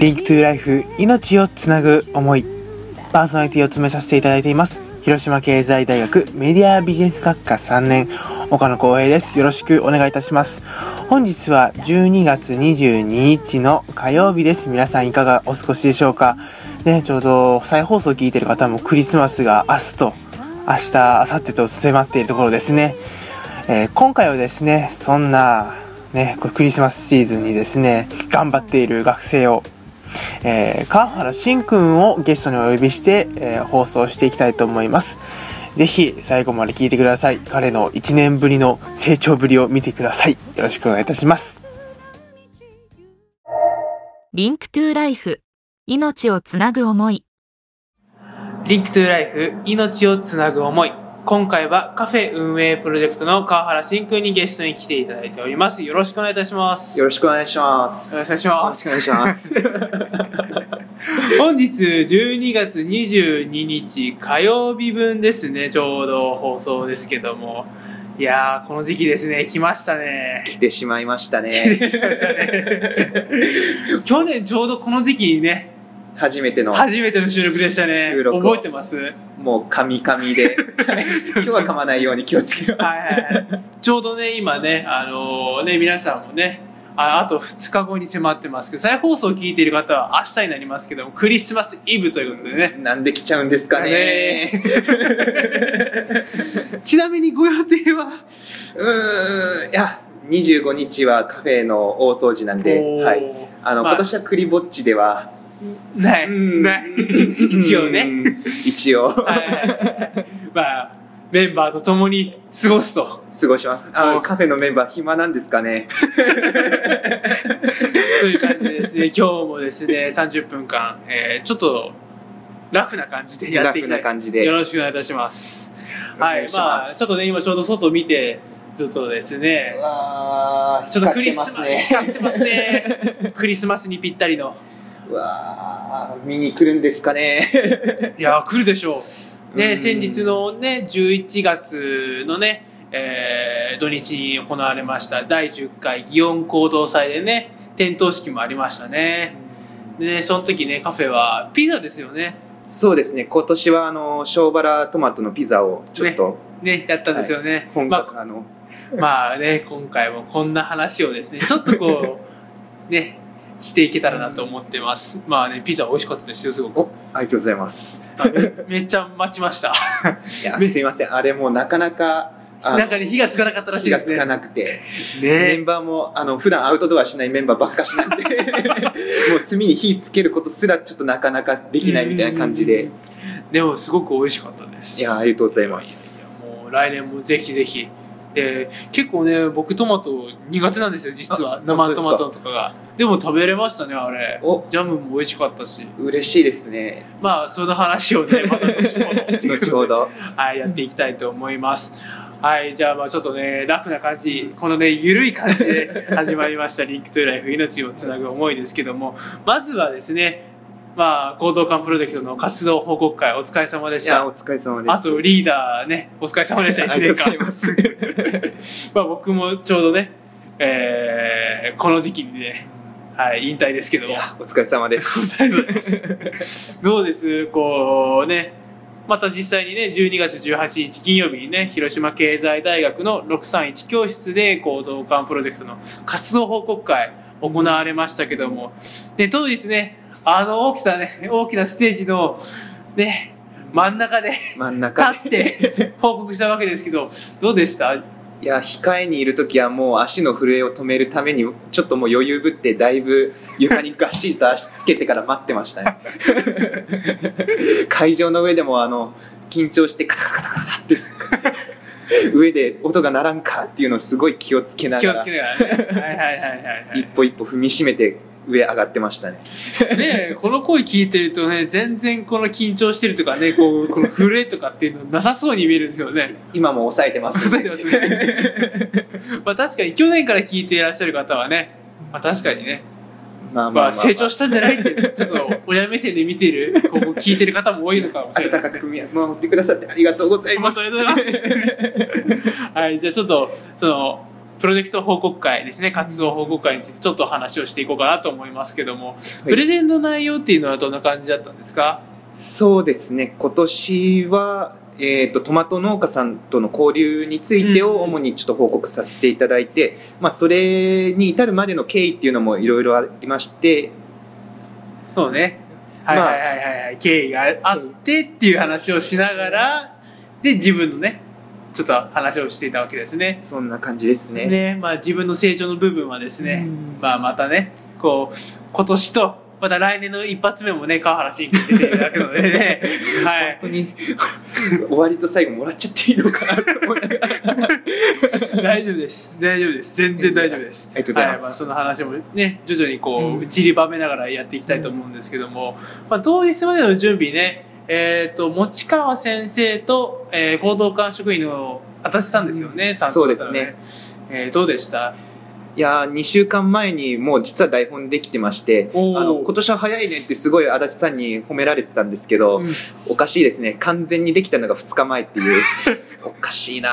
[0.00, 2.42] Link to Life 命をつなぐ思い。
[3.12, 4.80] パーソナリティを務めさせていただいています。
[5.02, 8.08] 広島経済大学メディアビジネス学科3年。
[8.50, 9.38] 岡野光平です。
[9.38, 10.62] よろしくお願いいたします。
[11.10, 14.70] 本日は12月22日の火曜日です。
[14.70, 16.38] 皆さんいかがお過ごしでしょうか。
[16.86, 20.14] ねちょうど再放送を聞いてる方もクリスマスが明日と
[20.66, 22.94] 明日明後日と迫っているところですね、
[23.68, 25.74] えー今回はですねそんな
[26.12, 29.62] ね、これクリスマスシーズンにですね、頑張っている学生を、
[30.42, 35.18] えー、川原慎くんをゲストにお呼びして、えー放送していきたいと思います。
[35.76, 37.38] ぜひ最後まで聞いてください。
[37.38, 40.32] 彼の1年ぶりの成長ぶりを見てください。
[40.32, 41.62] よろしくお願いいたします。
[44.32, 45.40] Link to Life
[45.86, 47.26] 命をつなぐ思い
[48.66, 51.09] Link to Life 命をつなぐ思い。
[51.30, 55.80] 今回はカフェ運営プロジェクトの川原慎くんにゲストに来ていただいております。
[55.84, 56.98] よろしくお願いいたします。
[56.98, 58.12] よろしくお願いします。
[58.14, 58.88] よろしくお願いします。
[58.88, 59.54] よろしくお願いします。
[61.38, 65.70] 本日12月22日火曜日分ですね。
[65.70, 67.64] ちょうど放送ですけども。
[68.18, 69.44] いやーこの時期ですね。
[69.44, 70.42] 来ましたね。
[70.48, 71.78] 来てしまいましたね。
[74.04, 75.70] 去年ちょうどこの時期にね。
[76.16, 78.10] 初めての、初めての収録でしたね。
[78.16, 78.40] 収録を。
[78.42, 78.96] 覚えてます？
[78.96, 80.56] はいもう、カミカミで、
[81.34, 82.82] 今日は噛まないように気をつけよう。
[82.82, 83.06] はいは
[83.40, 83.46] い
[83.80, 86.60] ちょうどね今ねあのーね皆さんもね
[86.96, 92.76] ああと2日後に迫ってますけど再放送を聞いている方は明日になりますけどもクリスマスイブということでね。
[92.82, 94.52] なんで来ちゃうんですかね。
[96.84, 98.04] ちなみにご予定は？
[98.04, 103.24] うーん、いや、25日はカフェの大掃除なんで、はい。
[103.62, 103.92] あの、まあ。
[103.92, 105.30] 今年はクリぼっちでは、
[105.96, 106.84] ない、うんない。
[107.50, 108.02] 一応ね。
[108.02, 108.42] うん。
[108.64, 110.92] 一応、はい まあ、
[111.30, 113.22] メンバーと共に過ごすと。
[113.40, 113.88] 過ごします。
[113.94, 115.86] おあ、カフェのメンバー暇なんですかね。
[118.20, 121.92] という感じでですね、今日もですね、30分間、えー、ちょっと、
[122.72, 123.98] ラフな感じでやっていきたい。
[123.98, 125.72] ラフな感じでよろしくお願いいたします。
[126.18, 126.46] おはい。
[126.52, 128.40] まあ、ちょっとね、今ちょうど外見て、
[128.76, 129.74] ずっとですね
[130.90, 132.84] ちょっとクリスマス、ってますね。
[133.36, 134.56] クリスマスにぴったりの。
[135.10, 137.46] うわー見に来るんですかね。
[138.16, 138.96] いやー、来るでしょう。
[139.54, 149.34] うね、ん先日のね、11月のね、えー土日に行われました第10回祇園行動祭でね、点灯式もありましたね。
[149.98, 152.34] でね、その時ね、カフェはピザですよね。
[152.66, 157.70] そうですね今年はあの小バラトマトのピザをちょっとね、やったんですよね。
[157.74, 158.44] 本ま格あの
[158.92, 162.20] あ、まあね、今回もこんな話をですね、ちょっとこ
[162.88, 163.18] う、 ね、
[163.60, 165.20] していけたらなと思ってます。
[165.26, 166.80] まあね、ピザ美味しかったですよ、すごく。
[166.80, 169.72] おありがとうございますあめ めっちゃ待ちました。
[170.42, 172.32] いやすいませんあれもうなかなか
[172.62, 174.04] 中に火がつかなかったらしいですね。
[174.04, 174.82] 気がつかなくて、
[175.22, 178.16] メねンバーもあの普段アウトドアしないメンバーばっかしなんで
[179.30, 182.92] もう炭に火つけることすらちょっとなかなかできないみたいな感じでうん。
[183.50, 185.00] でもすごく美味しかったです。
[185.00, 187.88] いやありがとうございまいすやいやもう来年もぜひぜひ。
[188.34, 191.62] で、結構ね、僕トマト苦手なんですよ、実はあ。
[191.64, 192.74] 生トマトとかが。
[192.96, 194.38] でも食べれましたね、あれ。
[194.42, 195.86] おジャムも美味しかったし。
[195.98, 199.54] 嬉しいですねまあ、その話をね、 また後ほど。
[199.54, 202.06] 後ほどはい、やっていきたいと思います。
[202.40, 209.14] はい、じゃあまあちょっとね、ラフな感じ、このね、ゆるい感じで始まりました、リンクトゥライフ、命をつなぐ思いですけども、
[209.44, 210.49] まずはですね、
[210.96, 214.12] まあ、行動館プロジェクトの活動報告会、お疲れ様でした。
[214.12, 217.72] いやお疲れ様ですあと、リーダーね、お疲れ様でした、 あ1りがとう年ござい
[218.42, 218.52] 間。
[218.52, 220.10] ま すまあ僕もちょうどね、
[220.58, 222.66] えー、この時期にね、
[223.16, 224.14] はい、引退ですけども。
[224.40, 225.38] お疲れ様です。
[226.82, 227.46] どうです？
[227.46, 228.52] こうね、
[229.06, 238.72] また実際にね、12月18日金曜日にね、広島経済大学の631教室で行動館プロジェクトの活動報告会行われましたけども、
[239.16, 242.38] で、当日ね、あの大きさね、大きなステージの
[242.96, 243.34] ね、
[243.72, 245.12] 真ん中で真ん中。
[245.12, 247.10] 立って報告したわけですけど、
[247.40, 247.94] どうでした？
[247.94, 255.98] いや控えにいる時はもう足の震えを止めるためにちょっともう余裕ぶってだいぶ床にガッシリと足つけてから待ってましたね
[257.90, 259.12] 会場の上でもあの
[259.50, 260.96] 緊張してカタカタカタカタって。
[262.34, 265.14] 上で音が鳴らんかっていうのをすごい気をつけながら。
[265.14, 265.66] 気をつけながらね。
[265.66, 267.00] はいはいはいはい、はい。
[267.00, 267.04] 一。
[267.14, 268.16] 歩一歩踏みしめて
[268.48, 269.38] 上上がってましたね
[269.96, 276.34] ねえこの声聞いてるとね、全然この緊張してるとかね、こう、この震えとかっていうのなさそうに見えるんですよね。
[276.52, 279.04] 今も抑えてます抑えてますね。
[279.44, 281.76] まあ確かに去年から聞いていらっしゃる方はね、
[282.12, 282.82] まあ確かにね、
[283.52, 288.70] まあまあ成長したんじゃないって、ちょっと親目線で見ている、ここ聞いてる方も多いのかもしれ温ないね。
[288.70, 292.50] かく見守ってくださってありがとうございますありがとうございます。
[292.74, 294.29] はい、じゃあちょっと、その、
[294.60, 302.02] プロジェクト報告会ですね、活動報告会についてちょっと話をしていこうかなと思いますけども、プレゼンの内容っていうのはどんな感じだったんですか？
[302.28, 303.34] そうですね。
[303.38, 308.02] 今年は、えー、とトマト農家さんとの交流についてをうん。
[308.02, 313.90] 主にちょっと報告させていただいて、まあ、それに至るまでの経緯っていうのもいろいろありまして。
[315.10, 315.58] そうね。
[316.04, 316.84] はいまあはいはいはい。
[316.86, 316.98] はい。
[316.98, 319.96] 経緯があってっていう話をしながら、
[320.42, 321.22] で、自分のね、
[321.72, 323.38] ちょっと話をしていたわけですね。
[323.40, 324.46] そんな感じですね。
[324.46, 328.36] ね、まあ自分の成長の部分はですね、うんまあまたね、こう、
[328.72, 332.80] 今年と、また来年の一発目もね、川原新規出ていただくのでね、
[333.24, 333.58] はい。
[333.60, 333.88] 本当に
[334.88, 339.36] 終わりと最後もらっちゃっていいのかなと思いながら大丈夫です。
[339.38, 339.96] 大丈夫です。
[339.96, 340.90] 全然大丈夫です。
[340.94, 345.76] ありがとうございますはまあ、その話もね、徐々にこう、うん散りばめながらやっていきたいと思うんですけども、
[346.08, 353.74] まあ、当日までの準備ね、えっ、と、持川先生と、えー、行動監職員のあたしさんですよね、担当そうですね。
[354.30, 355.12] えーどうでした？
[355.76, 362.68] いやー2週間前にもう実は台本できてましてあの今年は早いねってすごい足立さんに褒められてたんですけど、うん。
[363.08, 363.74] おかしいですね。
[363.74, 365.62] 完全にできたのが2日前っていう。
[366.22, 366.90] おかしいな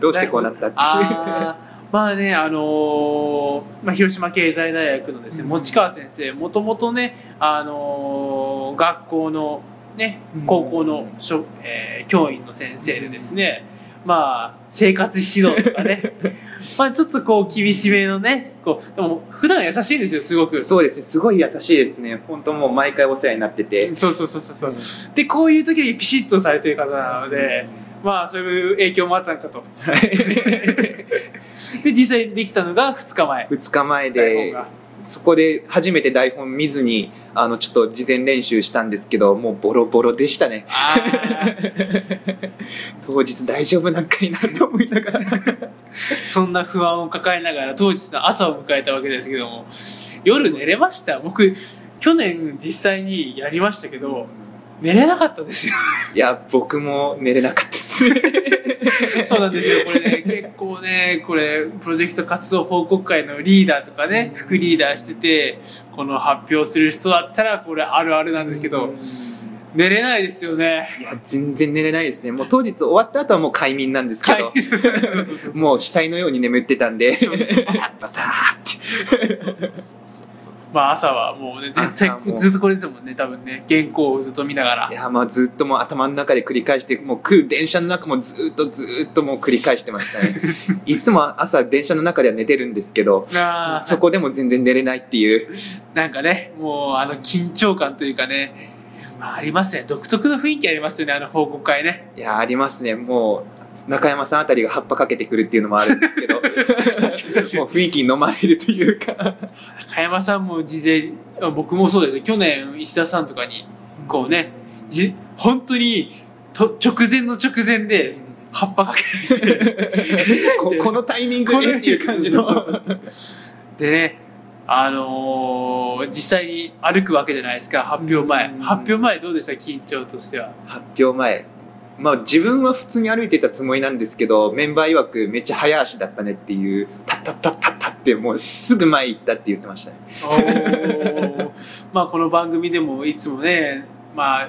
[0.00, 1.54] どうしてこうなったっていう。
[1.92, 5.48] まあね、あのーまあ、広島経済大学のですね、うん。
[5.50, 9.62] 持川先生、もともとね、あのー学校の
[9.96, 13.64] ねうん、高校のしょ、えー教員の先生でですね、
[14.04, 16.00] まあ、生活指導とかね、
[16.78, 20.62] まあちょっとこう厳しめのね、こう、でも普段優しいんですよ、すごく。
[20.62, 24.74] そうですねすごい優しいですね本当もう毎回お世話になってて、そうそうそうそうそう。
[25.14, 27.66] で、こういう時にピシッとされてる方なので、
[28.04, 29.64] まあそういう影響もあったのかと。
[31.82, 33.48] で、実際できたのが2日前。
[33.50, 34.54] 2日前で
[35.06, 40.66] そこで初めて台本見ずにあのちょっと事前練習したんですけどもうボロボロでしたね。
[43.06, 45.20] 当日大丈夫なんかいなと思いながら。
[46.30, 49.66] そんな不安を抱えながら当日の朝を迎えたわけですけども
[50.24, 51.18] 夜寝れました？
[51.20, 51.50] 僕
[52.00, 54.26] 去年実際にやりましたけど
[54.82, 55.74] 寝れなかったんですよ。
[56.14, 58.22] いや僕も寝れなかったですね
[59.26, 59.84] そうなんですよ。
[59.84, 65.58] これね結構ねこれプロジェクト活動報告会のリーダーとかね副リーダーしてて
[65.92, 68.94] この発表する人だったらこれあるあるなんですけど
[69.74, 70.88] 寝れないですよね。
[70.98, 72.32] いや全然寝れないですね。
[72.32, 74.52] もう当日終わった後はもう快眠なんですけど、
[75.52, 77.48] もう死体のように眠ってたんでそうそう。
[78.00, 79.36] バターって。
[79.36, 79.72] そうそうそう
[80.06, 80.25] そう
[80.72, 84.88] まあ朝はもうね絶対ずっとこれですもんね多分ね原稿をずっと見ながら。
[84.90, 90.40] いやまあずっともう頭の中で繰り返してもう来る電車の中もずっとずっともう繰り返してましたね。
[90.86, 93.26] いつも朝電車の中では寝てるんですけど
[93.84, 95.48] そこでも全然寝れないっていう。
[95.94, 98.72] なんかねもうあの緊張感というかね、
[99.18, 99.84] まあ、ありますね。
[99.86, 102.10] 独特の雰囲気ありますよねあの報告会ね。
[102.16, 102.94] いやありますね。
[102.94, 106.42] もう中山さんあたりが葉っぱかけてくるっていうのもあるんですけどもう
[107.68, 109.36] 雰囲気に飲まれるというか。
[109.88, 112.18] 中山さんも事前僕もそうです。
[112.18, 113.66] よ去年石田さんとかに
[114.08, 114.50] こうね
[114.88, 116.12] じ本当に
[116.52, 118.16] と直前の直前で
[118.52, 119.76] 葉っぱかけられて。
[120.58, 122.46] ここのタイミングでっていう感じの。
[123.78, 124.18] でね
[124.66, 128.48] あのー実際に歩くわけじゃないですか発表前。
[128.50, 128.60] うん。
[128.60, 129.52] 発表前どうでした？
[129.52, 130.50] 緊張としては。
[130.66, 131.44] 発表前
[131.98, 139.96] まあ自分は普通に歩いてたつもりなんですけどメンバー曰くめっちゃ早足だったねっていうタッタッタッタッタってもうすぐ前行ったって言ってましたね。
[141.92, 144.48] まあこの番組でもいつもねまあ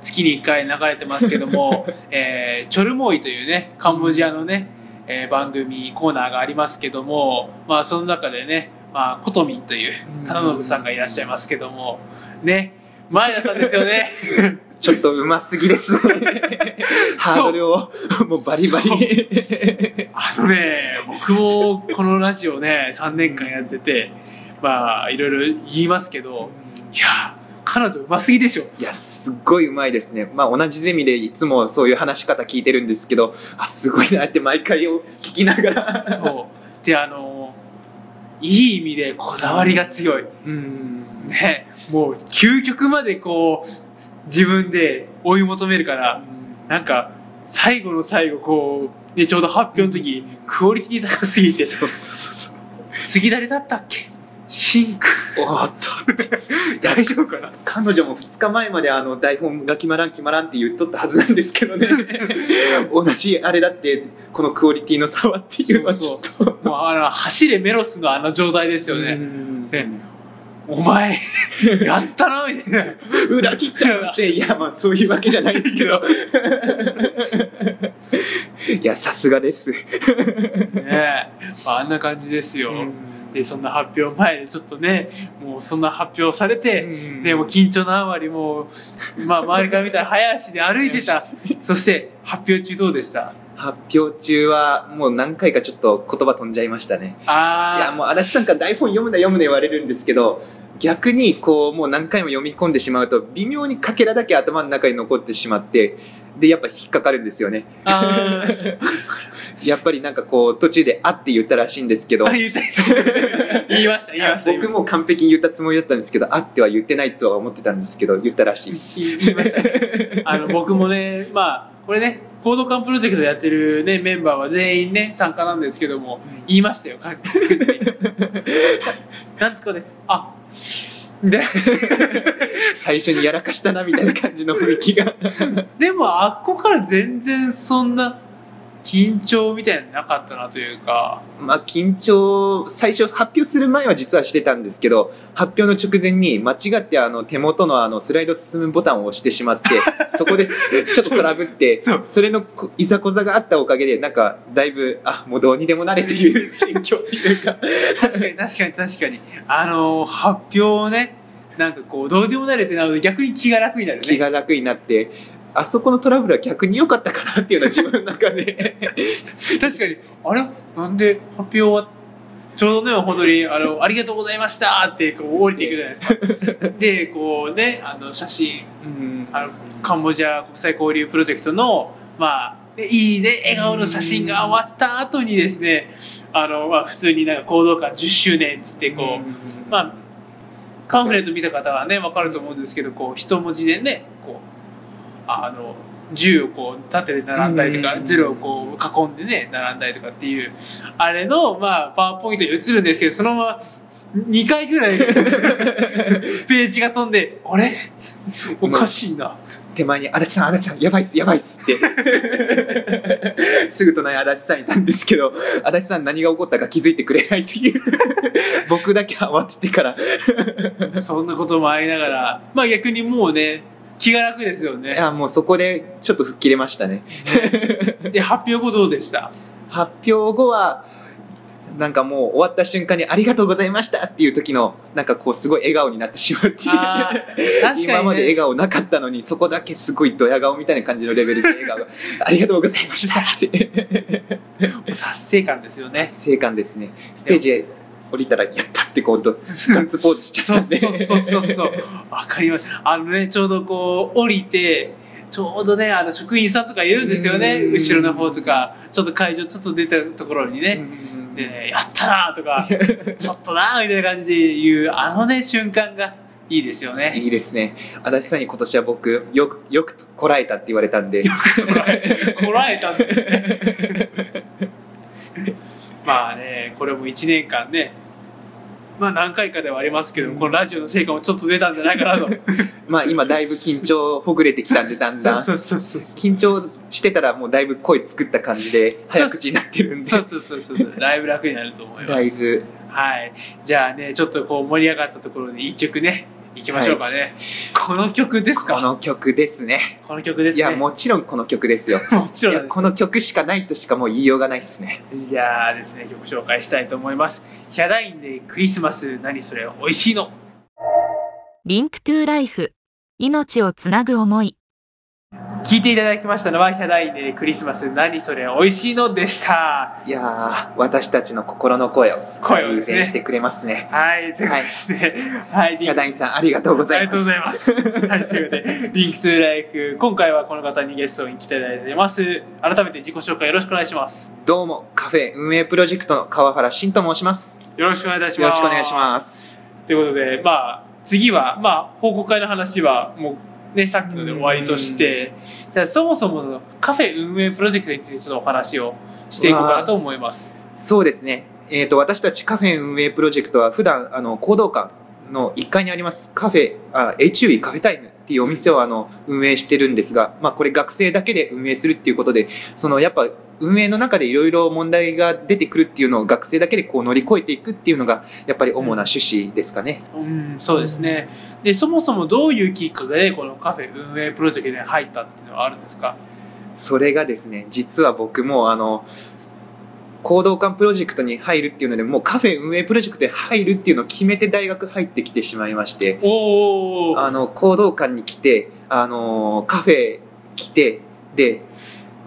[0.00, 4.68] 月に1回流れてますけども、 えーチョルモーイというねカンボジアのね、
[5.06, 9.92] えー番組コーナーがありますけどもまあその中でねまあコトミンという
[10.26, 11.98] 忠信さんがいらっしゃいますけども
[12.42, 12.72] ね
[13.10, 14.10] 前だったんですよね。
[14.80, 15.98] ちょっとうますぎですね。
[17.16, 17.90] ハードルを
[18.28, 20.08] もうバリバリ。
[20.12, 24.10] あのね僕もこのラジオね3年間やってて
[24.60, 26.50] まあいろいろ言いますけど
[26.92, 27.34] いや
[27.64, 28.64] 彼女うますぎでしょ。
[28.78, 30.30] いやすっごいうまいですね。
[30.34, 36.04] まあ同じゼミでいつもそういう話し方聞いてるんですけどあすごいなって毎回を聞きながら。
[36.08, 36.54] そう。
[36.84, 37.54] で、あの、
[38.42, 40.24] いい意味でこだわりが強い。
[40.46, 41.66] うんね。
[41.90, 46.22] もう、究極までこう、自分で追い求めるから、
[46.68, 47.10] なんか、
[47.46, 52.54] 最後の最後、こう、ね、ちょうど発表の時、クオリティ高すぎて、そうそうそう
[52.86, 54.08] 次誰だったっけ？
[54.48, 55.06] シンク。
[55.36, 55.90] そうおーっと
[56.82, 57.50] 大丈夫かな？
[57.64, 61.88] 彼女も2日前まであの台本が決まらん決まらんって言っとったはずなんですけどね。
[62.92, 66.58] 同じあれだってこのクオリティの差はっていうのはちょっと。
[66.68, 69.12] もう、あの、走れメロスのあの状態ですよね。
[69.12, 69.70] うん。
[69.70, 69.88] ね
[70.66, 71.16] お前、
[71.84, 72.92] やったな、みたいな。
[73.30, 76.02] 裏切ったよっていやまあそういうわけじゃないですけど
[78.80, 79.70] いや、さすがです。
[79.70, 79.76] ね
[80.86, 81.26] え、
[81.66, 82.72] まあ、あんな感じですよ。
[83.32, 85.08] で、そんな発表前でちょっとね、
[85.44, 86.86] もうそんな発表されて、
[87.22, 88.66] でもう緊張のあまりもう、
[89.26, 91.24] まあ周りから見たら早足で歩いてた。
[91.62, 93.32] そして発表中どうでした？
[93.56, 97.16] 発表中はもう何回かちょっと言葉飛んじゃいましたね。
[97.22, 100.40] いや、あもう足立さんから台本読むな読むな言われるんですけど、
[100.78, 105.96] 逆にこうもう何回も読み込んでしまうと微妙にかけらだけ頭の中に残ってしまって
[106.38, 108.44] でやっぱ引っかかるんですよねあ、あ
[109.64, 114.52] やっぱりなんかこう途中で「あ」って言ったらしいんですけど 言いました、言いました。
[114.52, 120.22] 僕も完璧に言ったつもりだったんですけど「あ」っては言ってないとは思ってたんですけど言ったらしいです言いましたね。
[120.24, 127.80] あの、僕もね、まあ、これね、コードカンプロジェクトやってるね、メンバーは全員ね、参加なんですけども、言いましたよ、確実に
[129.38, 129.96] なんとかです。
[130.06, 130.34] あ、
[131.22, 131.42] で、
[132.76, 135.14] 最初にやらかしたなみたいな感じの雰囲気が。
[135.78, 138.18] でも、あっこから全然そんな
[138.84, 149.70] 緊張みたいなのなかったなというか、まあ緊張最初発表する前は実はしてたんですけど発表の直前に間違ってあの手元のあのスライド進むボタンを押してしまって
[150.16, 152.04] そこでちょっとトラブってそう。
[152.04, 157.56] それのこいざこざがあったおかげでなんかだいぶあもうどうにでもなれっていう心境というか。
[158.00, 161.14] 確かに確かに確かに、あの、発表をね、
[161.56, 164.04] なんかこう、どうでもなれてなると逆に気が楽になるね。
[164.04, 165.10] 気が楽になって
[165.54, 168.76] あそこのトラブルは逆に良かったかなっていうのは自分の中で。
[169.60, 170.46] 確かに、あれ？
[170.76, 171.88] なんで発表は、
[172.56, 176.00] ちょうどね、本当に、あの、ありがとうございましたって、こう、降りていくじゃないで
[176.46, 176.68] すか。
[176.78, 179.28] で、こうね、あの、写真、うん。
[179.32, 185.94] あの、カンボジア国際交流プロジェクトの、まあ、ねいいね、笑顔の写真が終わった後にですね、
[186.32, 189.94] あの、まあ、普通になんか行動館10周年っつって、こう、まあ、
[190.88, 194.53] パンフレット見た方はね、わかると思うんですけど、こう、一文字でね、こう、
[195.26, 195.74] あの、
[196.14, 198.02] 10をこう、縦で並んだりとか、うん。
[198.04, 200.52] 0をこう、囲んでね、並んだりとかっていう、
[200.98, 203.60] あれの、まあ、パワーポイントに映るんですけど、そのまま、
[204.28, 207.72] 2回ぐらい、 ページが飛んで、あれ？
[208.60, 209.36] おかしいな。
[209.74, 211.76] 手前に「足立さん足立さんやばいっすやばいっす」って。
[213.70, 215.32] すぐ隣に足立さんいたんですけど
[215.64, 217.82] 足立さん何が起こったか気づいてくれないっていう。
[218.68, 219.96] 僕だけ慌ててから。
[221.02, 223.62] そんなこともありながら、まあ逆にもうね、
[223.98, 224.94] 気が楽ですよいね。
[224.94, 227.02] やもうそこでちょっと吹っ切れましたね。
[228.02, 229.30] で、発表後どうでした？
[229.70, 230.84] 発表後は
[231.78, 236.70] なんかもう終わった瞬間に「ありがとうございました」っていう時のなんかこうすごい笑顔になってしまうっていう。
[236.70, 241.86] 確かに、ね、今まで笑顔なかったのにそこだけすごいドヤ顔みたいな感じのレベルで笑顔が
[242.24, 243.48] 「ありがとうございました」って。
[244.86, 246.08] 達成感ですよね。
[246.08, 246.90] 成感ですね。
[247.16, 247.64] ステージへ
[248.14, 249.32] 降りたら「やった!」ってこうど
[249.68, 251.72] ガッツポーズしちゃったんでそうそうそうそう。
[252.10, 252.68] わかります。
[252.84, 254.90] あのね、ちょうどこう、降りて、
[255.30, 257.56] ちょうどね、あの、職員さんとかいるんですよね。
[257.56, 260.86] うん後ろの方とか、ちょっと会場ちょっと出たところにね。
[261.18, 262.64] うんでね、やったなとか、
[263.18, 266.14] ちょっとなみたいな感じで言う、あのね、瞬間が
[266.48, 267.12] いいですよね。
[267.16, 271.28] いいですね足立さんに今年は僕よくよくこらえたって言われたんでこ
[271.74, 273.58] らえ、 こらえたんですね。
[276.06, 277.92] まあね、これも1年間ね、
[278.98, 282.28] まあ何回かではありますけど、このラジオの成果もちょっと出たんじゃないかなと。
[282.86, 286.02] まあ今だいぶ緊張ほぐれてきたんでだんだんそうそうそう。
[286.14, 290.94] 緊張してたらもうだいぶ声作った感じで早口になってるんでそうそうそうそう。
[290.98, 292.12] だいぶ楽になると思います。
[292.12, 293.32] だいぶはい。
[293.64, 297.34] じゃあね、ちょっとこう盛り上がったところで一曲ね、行きましょうかね。
[297.86, 298.74] この曲ですか？
[298.74, 300.58] この曲ですねこの曲ですね。
[300.58, 307.44] いやもちろんこの曲ですよ もちろんですいやこの曲しかないとしかもう言いようがないですねじゃあですね、曲紹介したいと思います。
[307.70, 310.30] ヒャダインでクリスマス、何それ、美味しいの。
[311.64, 312.72] Link to Life。
[313.18, 314.56] 命をつなぐ思い。
[315.64, 320.02] 聞いていただきましたのは、ヒャダインでクリスマス、何それ、美味しいのでした。
[320.06, 325.14] いやー私たちの心の声を声をですねしてくれますねはい、前回ですね。
[325.50, 328.08] はい、ヒャダインさんありがとうございありがとうますございます。
[328.08, 332.42] はい、ということで、 Link to Life、今回はこの方にゲストに来ていただいています。
[332.60, 334.34] 改めて自己紹介よろしくお願いします。
[334.44, 338.60] どうもカフェ運営プロジェクトの川原慎と申しますよろしくお願いいたしよます。
[338.60, 339.56] ろしくお願いします
[339.86, 343.36] ということで、まあ、次は、まあ、報告会の話は、もう、
[343.74, 345.32] ね、さっきので終わりとして、
[345.70, 348.94] じゃあ、そもそものカフェ運営プロジェクトについてちょっとお話を
[349.30, 350.56] していこうかなと思います。
[350.74, 351.44] そうですね。
[351.70, 354.92] えっ、と私たちカフェ運営プロジェクトは普段あの行動館
[355.32, 356.30] の1階にあります。
[356.34, 363.28] カフェあ HUE カフェタイムっていうお店をあの運営してるんですが、まあ、これ学生だけで運営するっていうことでそのやっぱ
[363.60, 370.02] 運営の中でいろいろ問題が出てくるっていうのを学生だけでこう乗り越えていくっていうのがやっぱり主な趣旨ですかね。
[370.14, 371.28] うん、そうですね。
[371.62, 376.16] で、そもそもどういうきっかけでこのカフェ運営プロジェクトに入ったっていうのはあるんですか？
[376.76, 379.04] それがですね実は僕もあの
[380.24, 390.20] 行動館プロジェクトに入るっていうのでもうカフェ運営プロジェクトに入るっていうのを決めて大学入ってきてしまいましておおあの行動館に来てあのカフェ
[390.56, 391.00] 来て
[391.36, 391.60] で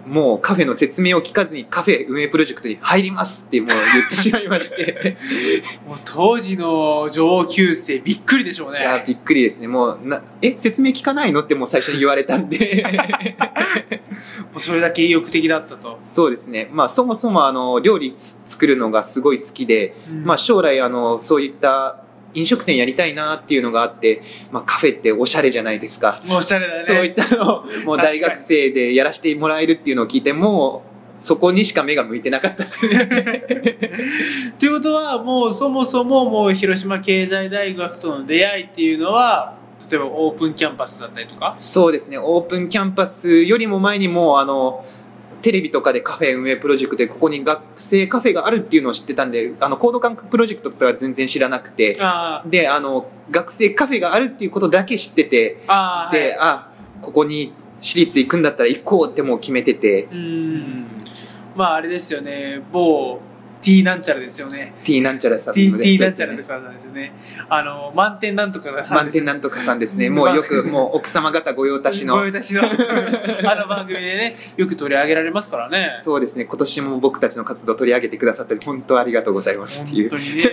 [0.08, 5.16] もうカフェの説明を聞かずにカフェ運営プロジェクトに入りますってもう言ってしまいまして。
[5.86, 8.80] もう当時の上級生びっくりでしょうね。
[8.80, 9.68] いやびっくりですね。
[9.68, 12.84] もうなえ説明聞かないのってもう最初に言われたんで。
[14.52, 16.68] もうそれだけ意欲的だったと、そうですね。
[16.72, 22.02] まあそもそもあの料理作るのがすごい好きで、まあ将来あのそういった
[22.38, 26.22] 飲食店やりたいなっていうのがあって、まあ、カフェっておしゃれじゃないですか。
[26.30, 30.84] おしゃれだねそういったのをもう大学生でやらせてもらえるっていうのを聞いても
[31.18, 33.06] うそこにしか目が向いてなかったですね。
[34.58, 39.56] ということはもうそもそももう広島経済大学との出会いっていうのは
[39.90, 41.52] 例えばオープンキャンパスだったりとか？
[41.52, 44.84] そうですねオープンキャンパスよりも前にもうあの
[45.42, 51.96] テレビとかでカフェ運営プロジェクトでここに学生カフェがあるっていうのを知ってたんであのコード感覚プロジェクトとかは全然知らなくて。
[52.00, 55.62] あであの学生カフェがあるっていうことだけ知ってて。
[55.66, 56.70] あああで、あ
[57.02, 60.04] ここに私立行くんだったら行こうってもう決めてて。
[60.04, 60.86] う、ん。
[61.54, 62.62] まああれですよね。
[62.72, 63.20] 某
[63.60, 64.74] T なんちゃらですよね。
[64.84, 67.12] T なんちゃらさんの T なんちゃらとかですよね。
[67.48, 70.10] あの満点なんとかが満点なんとかさんですね。
[70.10, 72.16] もうよくもう奥様方御用達の。
[72.16, 72.62] ご用達の。
[73.50, 75.90] あの番組でねよく取り上げられますからね。
[76.02, 76.44] そうですね。
[76.44, 80.10] 今年も僕たちの活動を取り上げてくださって本当ありがとうございますっていう。
[80.10, 80.44] 本当にね。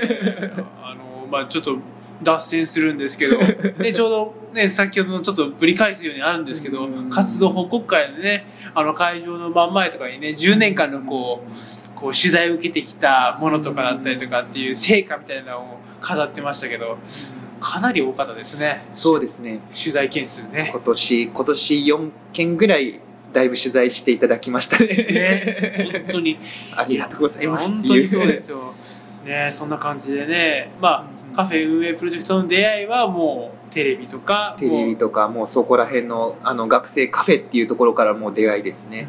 [0.82, 1.78] あのまあちょっと
[2.24, 3.38] 脱線するんですけど。
[3.80, 7.10] でちょうどね先ほどのちょっとぶり返すようにあるんですけどうん。
[7.10, 11.52] 活動報告会でねあの会場の真ん前とかにね10年間のこう
[11.96, 16.98] こう取材を受けてきたものとかだったりとかっていう成果みたいなのを飾ってましたけど
[17.60, 18.86] かなり多かったですね。
[18.94, 19.60] そうですね。
[19.76, 20.70] 取材件数ね。
[20.72, 23.00] 今年今年4件ぐらい
[23.34, 24.88] だいぶ取材していただきましたね。
[24.88, 26.38] ね本当に。
[26.76, 27.72] ありがとうございます。
[27.72, 28.74] 本当にそうですよ。
[29.26, 39.08] ねそんな感じでね、まあ、カフェ運営プロジェクトの出会いはもうテレビとか、テレビとかもうそこら辺のあの学生カフェっていうところからもう出会いですね、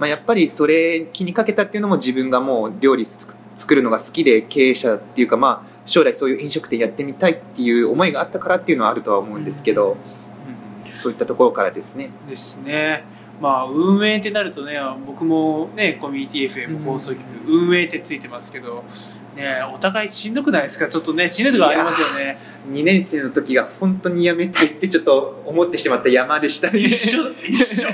[0.00, 9.96] まあ、やっぱりそれ気にかけたっていうのも自分がもう料理つく作るのが好きで経営者っていうかまあ将来そういう飲食店やってみたいっていう思いがあったからっていうのはあるとは思うんですけど、
[10.90, 13.04] そういったところからですねうんですね。
[13.40, 18.84] まあ運営ってなるとね僕もねコミュニティ FM 放送局、運営ってついてますけど
[19.36, 20.88] ねお互いしんどくないですか？
[20.88, 22.38] ちょっとねしんどいとこありますよね。
[22.70, 26.78] 2年生の時が本当に辞めたいってちょっと思ってしまった山でしたね。
[26.78, 27.88] 一緒一緒。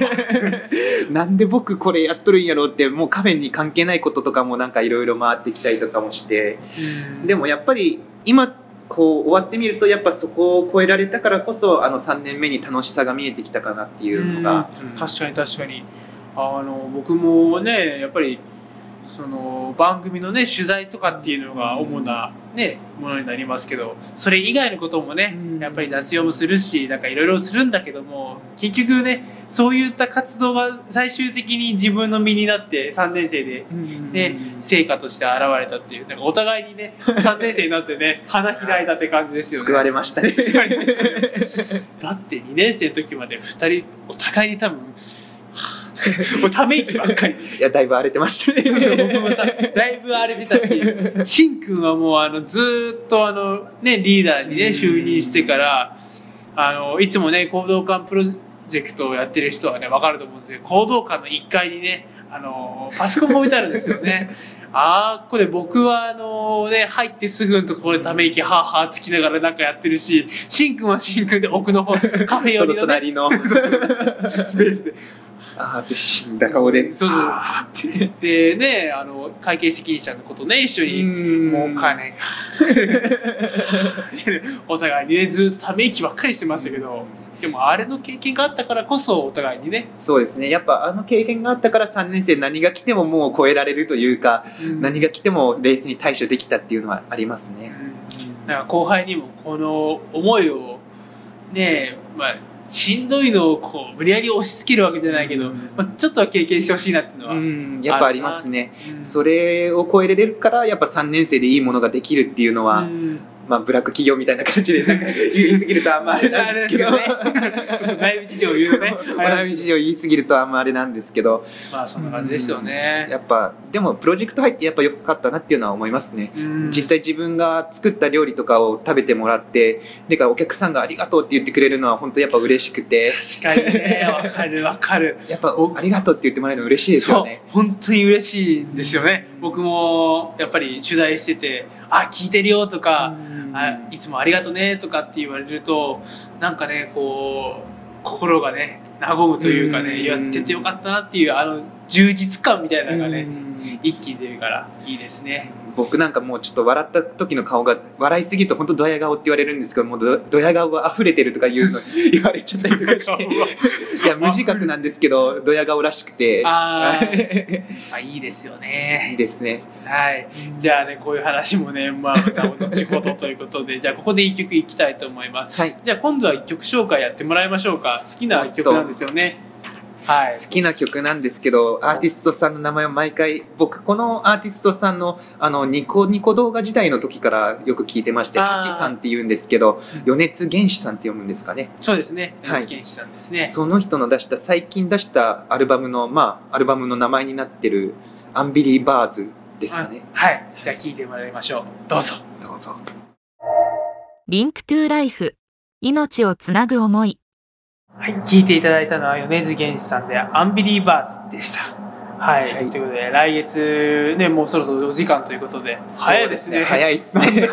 [1.11, 6.59] なんで僕これやっとるんやろうってもうカフェに関係ないこととかもなんかいろいろ回ってきたりとかもして。
[7.27, 8.55] でもやっぱり今
[8.91, 14.99] こう終わってみるとやっぱそこを超えられたからこそあの3年目に楽しさが見えてきたかなっていうのが、うん。
[14.99, 15.85] 確かに確かに。
[16.37, 18.39] あの僕もねやっぱり
[19.05, 25.61] その番組のね取材とかっていうのが主なねものになりますけどそれ以外のこともねうん。
[25.61, 33.65] やっぱり雑用もするしなんかいろいろするんだけども結局ねそういった活動が最終的に自分の身になって3年生で
[34.13, 39.67] で成果として現れたっていうなんかお互いにね 3年生になってね花開いたって感じですよね。
[39.67, 40.31] 救われましたね。
[42.01, 44.79] だって2年生の時まで2人お互いに多分
[46.41, 47.35] もうため息ばっかり。
[47.35, 48.63] いやだいぶ荒れてましたね。
[48.63, 50.83] だ だいぶ荒れてたし
[51.25, 55.97] しんくんはもうあのずーっとあのねリーダーにね就任してから
[56.57, 64.31] あのいつもね行動館プロジェクトをやってる人はね分かると思うんですけど行動館の1階にねあのパソコンが置いてあるんですよね。
[64.73, 71.95] あーこれ僕はあのね入ってすぐのところでため息はーはーつきながらなんかやってるししんくんはしんくんで奥の方
[72.27, 72.81] カフェ寄りのね。
[72.81, 73.29] 隣の。
[73.31, 73.37] ス
[74.57, 74.95] ペースで
[75.61, 82.17] あーって死んだ顔でそうそうあーってでねあの会計責任者のことね一緒にんもう金が
[84.69, 87.05] お互いにねずっとため息ばっかりしてましたけど
[87.41, 94.45] でもあれの経験があったからこそお互いにね、そうですねやっぱあの経験があったから3年生何が来てももう超えられるというか、
[94.81, 97.73] 何が来ても冷静に対処できたっていうのはありますね。
[98.47, 100.81] なんか後輩にもこの思いを
[101.53, 102.37] ねまあ
[102.71, 105.71] しんどいのをこう無理やり押し付けるわけじゃないけど、うん。
[105.77, 108.73] まあ、ちょっとは経験してほしいなっていうのは、うん、やっぱありますね。
[108.99, 109.05] うん。
[109.05, 116.91] それを超えられるからやっぱ3年生でいいものができるっていうのは、うんまあブラック企業みたいな感じでなんか 言い過ぎるとあんまあれなんですけど
[117.99, 123.09] 内部事情を言うとね お悩み事情言い過ぎるとあんまあれなんですけどまあそんな感じですよね。
[123.11, 126.31] やっぱでもプロジェクト入ってやっぱ良かったなっていうのは思いますね。
[126.37, 135.17] うん実際自分が作った料理とかを食べてもらって、でからお客さんがありがとうって言ってくれるのは本当やっぱ嬉しくて、確かにね、わかるわかる。
[135.29, 137.43] やっぱありがとうって言ってもらえるの嬉しいですよね。
[137.47, 139.27] そう、本当に嬉しいんですよね。
[139.41, 143.15] 僕もやっぱり取材してて、あ、聞いてるよとか、
[143.53, 146.01] あいつもありがとねとかって言われると、
[146.39, 150.03] なんかね、こう、心がね、和むというかね、うん。
[150.03, 153.81] やっててよかったなっていう、あの、充実感みたいなのがね、うん。
[153.83, 155.51] 一気に出るからいいですね。
[155.77, 161.79] 僕なんかもうちょっと笑った時の顔が笑いすぎると本当ドヤ顔って言われるんですけどもうドドヤ顔が溢れてるとか言うの
[162.13, 167.01] 言われちゃったりとかしていや無自覚なんですけどドヤ顔らしくてあ
[167.93, 169.15] あ、いいですよいね。
[169.17, 170.29] ですねはい。
[170.59, 175.61] じゃあね、こういう話もね、まあ、また後ほどということで、 じゃあここで一曲いきたいと思います。
[175.61, 178.03] はいじゃあ今度は一曲紹介やってもらいましょうか。
[178.05, 179.39] 好きな一曲なんですよね。
[180.07, 180.33] はい。
[180.33, 191.71] 好きな曲なんですけどアーティストさんの名前を毎回僕このアーティストさんのあのニコニコ動画時代の時からよく聞いてましてハチさんって言うんですけど米津玄師さんって読むんですかね？
[191.81, 192.35] そうですね。
[192.45, 193.45] はいさんですね。
[193.45, 197.95] その人の出した最近出したアルバムのまあアルバムの名前になってる
[198.35, 199.29] 「アンビリーバーズ」
[199.61, 200.47] ですかねはい。
[200.65, 201.63] じゃあ聞いてもらいましょう。
[201.89, 202.15] どうぞ。
[202.43, 202.77] どうぞ
[204.29, 205.37] Link to Life
[205.83, 207.20] 命をつなぐ思い
[207.97, 208.15] はい。
[208.23, 211.61] 聞いていただいたのは米津玄師さんでアンビリーバーズでした。
[212.19, 212.53] はい。
[212.53, 216.65] はいということで、来月ね、もうそろそろお時間ということで、早いですね。
[216.65, 217.49] 早いですね ね。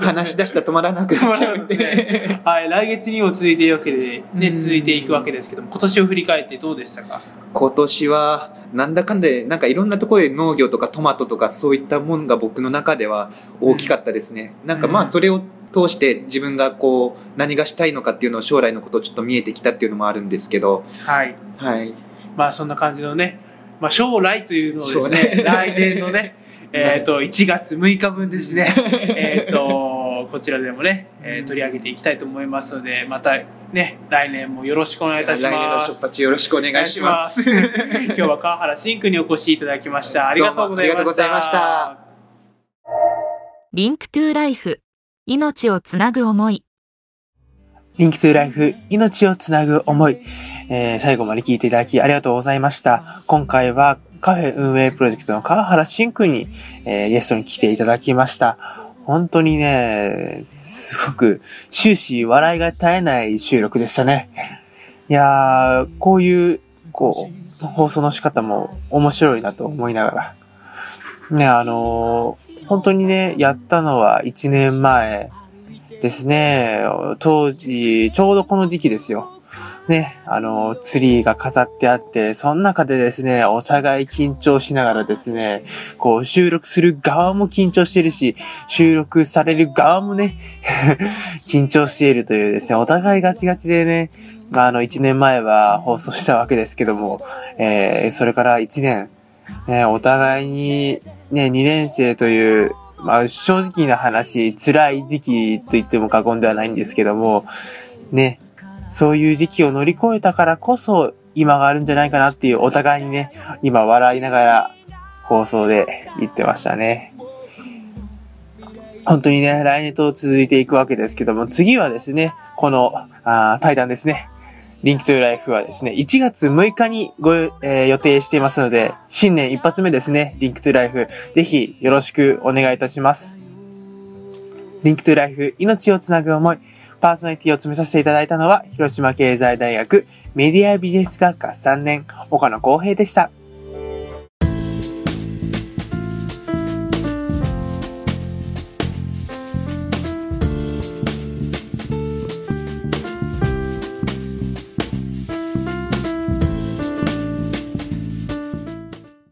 [0.00, 7.20] 話し出したら止まらなくなっちゃうんではい、来月にも続いていくわけで、ね、うん続いていくわけですけども、今年を振り返ってどうでしたか？
[7.52, 15.40] 今年はなんだかんだでなんかいろんなところで農業とかトマトとかそういったものが僕の中では大きかったですね、なんかまうんあそれを
[15.76, 20.84] 通して自分がこう何がしたいのかっていうのを将来のことをちょっと見えてきたっていうのもあるんですけど。
[21.04, 21.36] はい。
[21.58, 21.92] はい。
[22.34, 23.40] まあ、そんな感じのね、
[23.80, 25.70] まあ、将来というのをですね将、来。
[25.70, 26.34] 来年のね、
[26.72, 28.72] えっと、1月6日分ですね、
[29.16, 33.38] えっと、こちらでもね、えー取り上げていきたいと思いますので、また
[33.72, 35.92] ね、来年もよろしくお願いいたし来年のます。
[35.92, 37.48] 出発よろしくお願いします。
[37.48, 40.28] お願いします今日は川原真君にお越しいただきました。
[40.28, 41.02] ありがとうございました。
[41.02, 41.98] どうもありがとうございました。
[43.72, 44.80] Link to Life
[45.28, 46.64] 命をつなぐ思い
[47.98, 50.18] Link to Life、命をつなぐ思い。
[50.68, 53.22] えー最後まで聞いていただきありがとうございました。
[53.26, 56.46] 今回はカフェ運営プロジェクトの川原真君に、
[56.84, 58.56] えーゲストに来ていただきました。
[59.04, 61.40] 本当にね、すごく
[61.72, 64.30] 終始笑いが絶えない収録でしたね。
[65.08, 66.60] いやー、こういう、
[66.92, 71.36] こう、放送の仕方も面白いなと思いながら。
[71.36, 75.30] ね、あのー本当にね、やったのは1年前
[76.02, 76.80] ですね。
[77.18, 79.36] 当時、ちょうどこの時期ですよ。
[79.88, 85.62] ね、あの、ツリーが飾ってあって、その中でですね、お互い緊張しながらですね、
[85.96, 88.34] こう、収録する側も緊張してるし、
[88.66, 90.34] 収録される側もね、
[91.46, 94.10] 緊張しているというですね、お互いガチガチでね、
[94.56, 97.20] あの、1年前は放送したわけですけども、
[97.58, 99.08] えー、それから1年、
[99.68, 107.44] ね、お互いに、ね、2年生という、まあ、正直な話、辛い時期と言っても過言ではないんですけども、
[108.12, 108.40] ね、
[108.88, 114.74] そういう時期を乗り越えたからこそ、今があるんじゃないかなっていう、お互いにね、今笑いながら
[115.24, 117.12] 放送で言ってましたね。
[119.04, 122.90] 本当にね、来年と続いていくわけですけども、次はですね、この、
[123.24, 124.28] あ対談ですね。
[124.82, 133.38] Link to Life はですね、1月6日にご、えー予定していますので、新年一発目ですね、 Link to Life、ぜひよろしくお願いいたします。
[134.82, 136.58] Link to Life、命をつなぐ思い、
[137.00, 143.30] パーソナリティを務めさせていただいたのは、広島経済大学メディアビジネス学科3年、岡野光平でした。